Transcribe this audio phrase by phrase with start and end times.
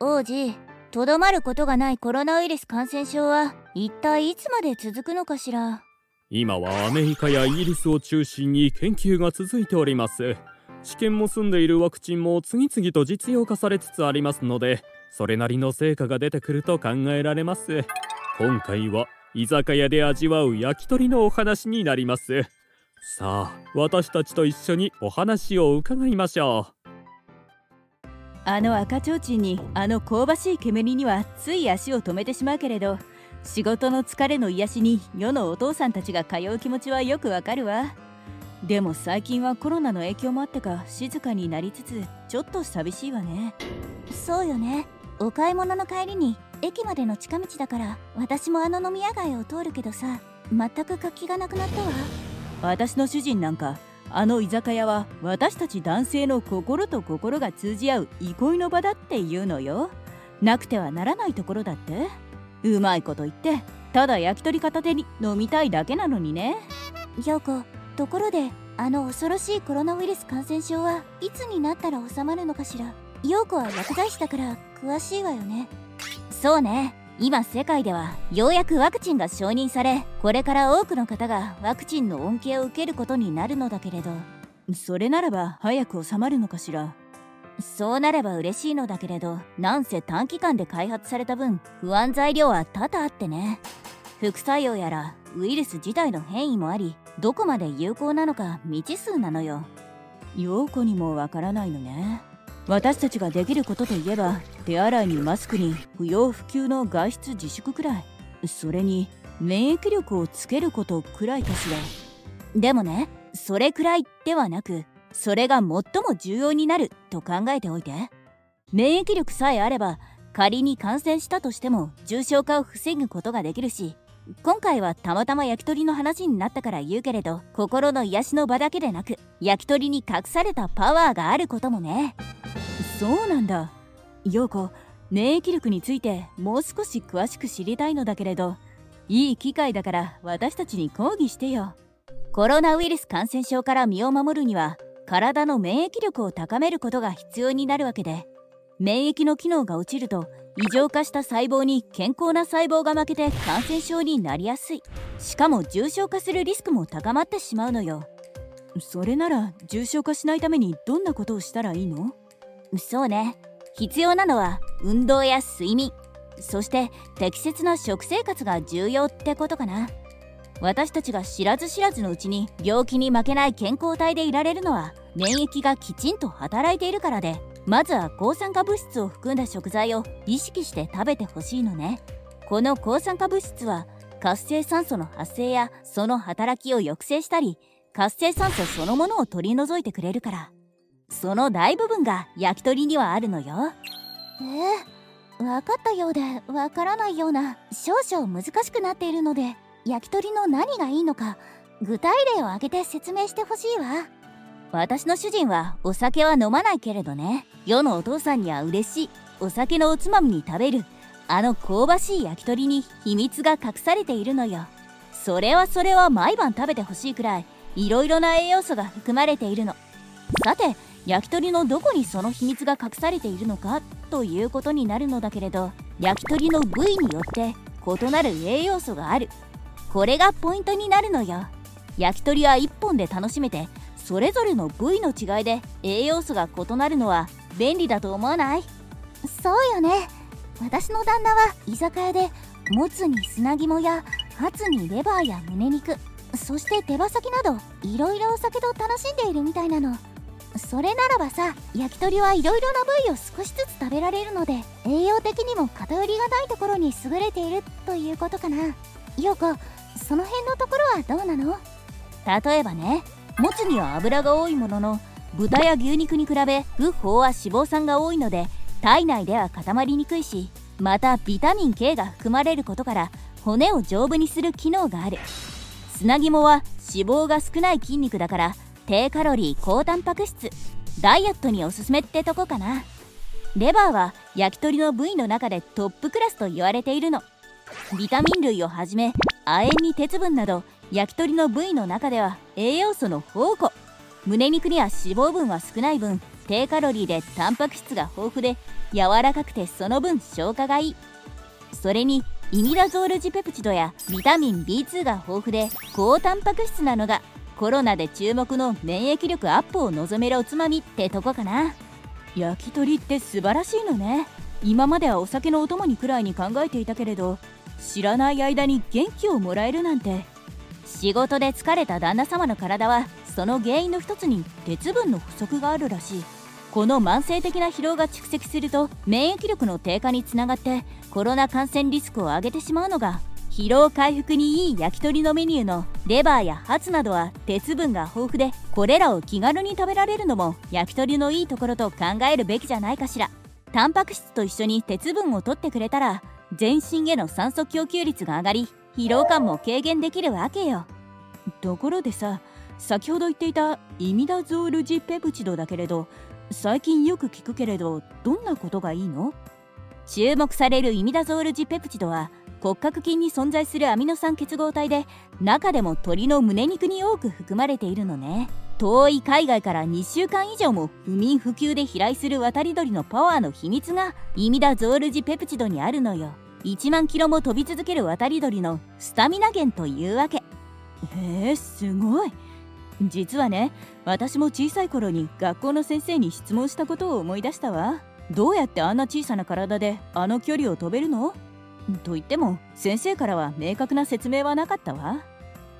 [0.00, 0.54] 王子
[0.92, 5.82] とどまることがないコロナウイルス感染症は一体いつまで続くのかしら？
[6.30, 10.36] 今はアメリカやイギリスを中心に研究が続いております。
[10.84, 17.84] 治験も済んでいるワクチンも次々と実用化されつつありますのでそれなりの成果が出てくると考えられます。
[18.38, 22.44] 今回は居酒屋で味わう焼き鳥のお話になります。
[23.16, 26.77] さあ私たちと一緒にお話を伺いましょう。
[28.50, 32.98] あの赤ちょうちんにあの香ばしい煙にはつい足を止めてしまうけれど
[33.44, 37.94] 仕事の疲れの癒しに世のお父さんたちが通う気持ちはよくわかるわ。
[38.64, 43.54] でも最近はコロナの影響もあってか静かになりつつちょっと寂しいわね。
[44.10, 44.86] そうよね。
[45.18, 50.20] お買い物の帰りに駅までの近道だから私もあの飲み屋街を通るけどさ
[50.50, 51.88] 全く活気がなくなったわ。
[52.62, 53.76] 私の主人なんか
[54.10, 59.90] あの居酒屋は私たち男性の心と心が通じ合う憩いの場だって言うのよ。
[60.40, 62.08] なくてはならないところだって。
[62.64, 66.56] うまいこと言ってただ焼き鳥片手に飲みたいだけなのにね。
[67.24, 67.62] 陽子
[67.96, 72.94] ところであの恐ろしいコロナウイルス感染症はいつになったら収まるのかしら。
[73.22, 75.68] 陽子は薬剤師だから詳しいわよね。
[76.30, 76.94] そうね。
[77.20, 84.12] 今世界ではようやくワクチンが承認されこれから多くの方がワクチンの恩恵を受けることになるのだけれど。
[84.72, 86.94] それならば早く収まるのかしら？
[87.58, 93.58] そうなれば嬉しいのだけれどなんせ短期間で開発された分不安材料は多々あってね。
[94.20, 99.64] 副作用やらウイルス自体の変異もありどこまで有効なのか未知数なのよ。
[100.36, 102.22] 陽子にもわからないのね
[102.68, 108.04] 私たちができることといえば手洗いにマスクに不要不急の外出自粛くらい。
[108.46, 109.08] それに
[109.40, 111.78] 免疫力をつけることくらいかしら。
[112.54, 115.82] でもねそれくらいではなくそれが最も
[116.18, 117.92] 重要になると考えておいて。
[118.70, 119.98] 免疫力さえあれば
[120.34, 123.96] 仮に感染したとしても重症化を防ぐことができるし
[124.42, 132.14] 今回はたまたま焼き鳥の話になったから言うけれど心の癒しの場だけでなく焼き鳥に隠されたパワーがあることもね。
[132.98, 133.72] そうなんだ。
[134.24, 134.70] 陽子
[135.10, 138.56] 免疫力についてもう少し詳しく知りたいのだけれど
[139.08, 141.74] いい機会だから私たちに講義してよ。
[142.32, 144.76] コロナウイルス感染症から身を守るには
[145.06, 148.28] 体の免疫力を高めることが必要になるわけで
[148.78, 150.28] 免疫の機能が落ちると
[150.60, 154.82] 異常化した細胞に健康な細胞が負けて感染症になりやすい。
[155.20, 158.02] しかも重症化するリスクも高まってしまうのよ。
[158.80, 162.12] それなら重症化しないためにどんなことをしたらいいの？
[162.76, 163.36] そうね。
[163.74, 165.92] 必要なのは運動や睡眠。
[166.40, 169.88] そして適切な食生活が重要ってことかな。
[170.60, 182.00] 私たちが知らず知らずのうちに病気に負けない健康体でいられるのは免疫がきちんと働いているからでまずは抗酸化物質を含んだ食材を意識して食べてほしいのね。
[182.48, 183.86] この抗酸化物質は
[184.22, 187.58] 活性酸素の発生やその働きを抑制したり
[187.92, 190.50] 活性酸素そのものを取り除いてくれるから。
[191.10, 193.72] その大部分が焼き鳥にはあるのよ。
[194.40, 201.36] えー、分かったようで分からないような少々難しくなっているので焼き鳥の何がいいのか
[201.82, 204.06] 具体例を挙げて説明してほしいわ。
[204.70, 207.46] 私の主人はお酒は飲まないけれどね。
[207.64, 209.10] 世のお父さんには嬉しい。
[209.40, 210.84] お酒のおつまみに食べる。
[211.26, 214.66] あの香ばしい焼き鳥に秘密が隠されているのよ。
[215.12, 217.46] それはそれは毎晩食べてほしいくらい。
[217.76, 219.74] いろいろな栄養素が含まれているの。
[220.44, 220.76] さて
[221.06, 223.80] 焼き鳥のどこにその秘密が隠されているのか
[224.10, 227.54] ということになるのだけれど焼き鳥の部位によって
[227.86, 229.30] 異なる栄養素がある。
[229.90, 231.46] これがポイントになるのよ。
[231.96, 233.66] 焼き鳥は1本で楽しめて
[234.08, 238.62] それぞれの部位の違いで栄養素が異なるのは便利だと思わない？
[239.42, 240.08] そうよね。
[240.62, 242.30] 私の旦那は居酒屋で
[242.70, 244.02] もつに砂肝や
[244.38, 245.94] ハツにレバーや胸肉
[246.34, 249.94] そして手羽先などいろいろお酒と楽しんでいるみたいなの。
[250.56, 254.54] それならばさ焼き鳥はいろいろな部位を少しずつ食べられるので
[254.86, 258.74] 栄養的にも偏りがないところに優れているということかな。
[259.18, 259.54] 陽子
[260.02, 261.58] その辺のところはどうなの？
[262.24, 263.02] 例えばね。
[263.38, 265.00] もつには油が多いものの
[265.34, 268.46] 豚や牛肉に比べブッホーは脂肪酸が多いので
[268.82, 273.10] 体内では固まりにくいしまたビタミン K が含まれることから
[273.42, 275.18] 骨を丈夫にする機能がある。
[275.96, 276.62] 砂肝は
[276.94, 278.54] 脂肪が少ない筋肉だから
[278.86, 280.50] 低カロリー高タンパク質。
[281.00, 282.84] ダイエットにおすすめってとこかな。
[283.56, 287.22] レバーは焼き鳥の部位の中でトップクラスと言われているの。
[287.96, 289.12] ビタミン類をはじめ
[289.44, 293.72] 亜鉛に鉄分など焼き鳥の部位の中では栄養素の宝庫。
[294.26, 298.56] 胸肉には脂肪分は少ない分低カロリーでタンパク質が豊富で
[298.92, 300.96] 柔らかくてその分消化がいい。
[301.72, 307.20] それにイミダゾールジペプチドやビタミン B2 が豊富で高タンパク質なのが
[307.58, 311.74] コロナで注目の免疫力アップを望めるおつまみってとこかな。
[312.34, 314.26] 焼き鳥って素晴らしいのね。
[314.64, 317.38] 今まではお酒のお供にくらいに考えていたけれど
[317.78, 320.37] 知らない間に元気をもらえるなんて。
[320.88, 323.06] 仕事で疲れた旦那様の体は
[323.36, 326.24] その原因の一つに鉄分の不足があるらしい。
[326.72, 333.20] この慢性的な疲労が蓄積すると免疫力の低下につながってコロナ感染リスクを上げてしまうのが
[333.50, 341.96] 疲労回復にいい焼き鳥のメニューのレバーやハツなどは鉄分が豊富でこれらを気軽に食べられるのも焼き鳥のいいところと考
[342.30, 343.30] えるべきじゃないかしら。
[343.72, 346.22] タンパク質と一緒に鉄分を取ってくれたら
[346.54, 350.86] 全身への酸素供給率が上がり疲労感も軽減できるわけよ。
[351.60, 352.40] ところでさ
[352.78, 356.06] 先ほど言っていたイミダゾールジペプチドだけれど
[356.50, 359.32] 最近よく聞くけれどどんなことがいいの？
[360.06, 362.30] 注目されるイミダゾールジペプチドは
[362.60, 365.06] 骨格筋に存在するアミノ酸結合体で
[365.40, 368.48] 中でも鳥の胸肉に多く含まれているのね。
[368.78, 376.32] 遠い海外から2週間以上も不眠不休で飛来する渡り鳥のパワーの秘密がイミダゾールジペプチドにあるのよ。
[376.64, 380.38] 1万キロも飛び続ける渡り鳥のスタミナ源というわけ。
[380.38, 382.32] へえすごい。
[383.02, 383.70] 実はね
[384.04, 388.02] 私も小さい頃に学校の先生に質問したことを思い出したわ。
[388.30, 391.32] どうやってあんな小さな体であの距離を飛べるの？
[392.02, 395.22] と言っても先生からは明確な説明はなかったわ。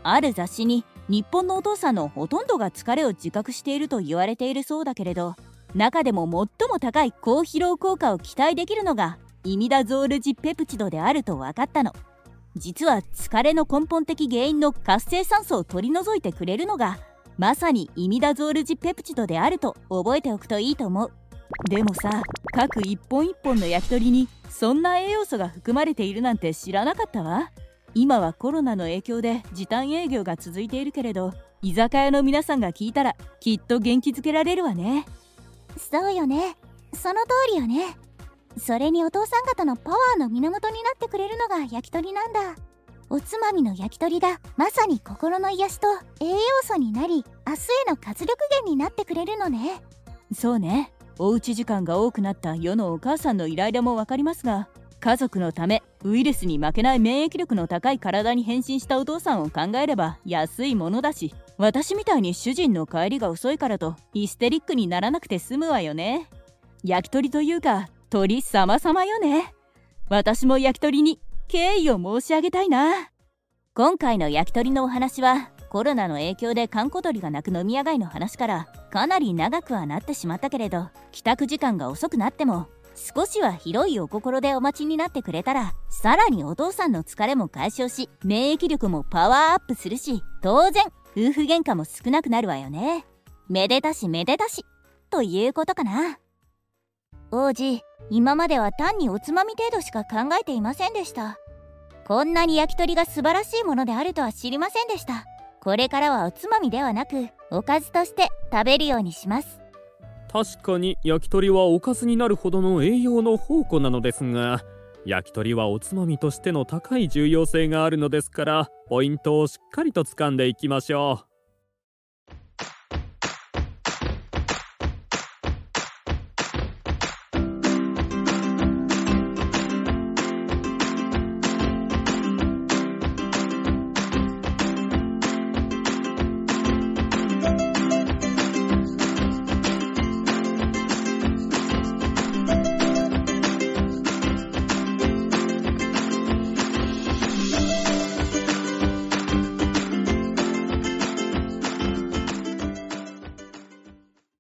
[0.05, 5.35] ある雑誌に日本のお父さんのほとんどが疲れを自覚していると言われているそうだけれど
[5.75, 11.93] 中でも最も高い高疲労効果を期待できるのがイミダゾールジペプチドであると分かったの。
[12.57, 16.99] 実は疲れの根本的原因の活性酸素を取り除いてくれるのが
[17.37, 21.13] まさにイミダゾールジペプチドであると覚えておくといいと思う。
[21.69, 27.53] でもさ各一本一本の焼き鳥にそんな栄養素が含まれているなんて知らなかったわ。
[27.95, 31.33] 今はコロナの影響で時短営業が続いているけれど
[31.63, 35.07] 居酒屋の皆さんが聞いたらきっと元気づけられるわね。
[35.77, 36.57] そうよね。
[36.93, 37.97] その通りよね。
[38.59, 42.57] それにお父さん方のパワーの源になってくれるのが焼き鳥なんだ。
[43.11, 45.87] おつまみの焼き鳥がまさに心の癒しと
[46.21, 49.81] 栄養素になり明日への活力源になってくれるのね。
[50.35, 50.93] そうね。
[51.19, 54.69] おうち時間が多くなった世のお母さんのイライラも分かりますが
[55.01, 66.29] 家族のためウイルスに負けない免疫力の高い体に変身したお父さんを考えれば安いものだし私みたいに主人の帰りが遅いからとヒステリックにならなくて済むわよね。
[66.85, 69.55] 焼き鳥というか鳥様々よね。
[70.09, 73.11] 私も焼き鳥に敬意を申し上げたいな。
[73.75, 93.05] 今回の焼き鳥のお話はコロナの影響で閑古鳥が鳴く飲み屋街の話からかなり長くはなってしまったけれど帰宅時間が遅くなっても少しは広いお心でお待ちになってくれたらさらにお父さんの疲れも解消し免疫力もパワーアップするし当然夫婦喧嘩も少なくなるわよね。
[93.49, 94.65] めでたしめでたし
[95.11, 96.19] ということかな。
[97.31, 101.39] 王子今までは単におつまみ程度しか考えていませんでした。
[102.07, 105.27] こんなに焼き鳥が素晴らしいものであるとは知りませんでした。
[105.61, 109.61] これからはおつまみではなくおかずとして食べるようにします。
[110.33, 114.63] 確かに焼き鳥はおかずになるほどの栄養の宝庫なのですが
[115.07, 121.28] 焼き鳥はおつまみとしての高い重要性があるのですからポイントをしっかりと掴んでいきましょう。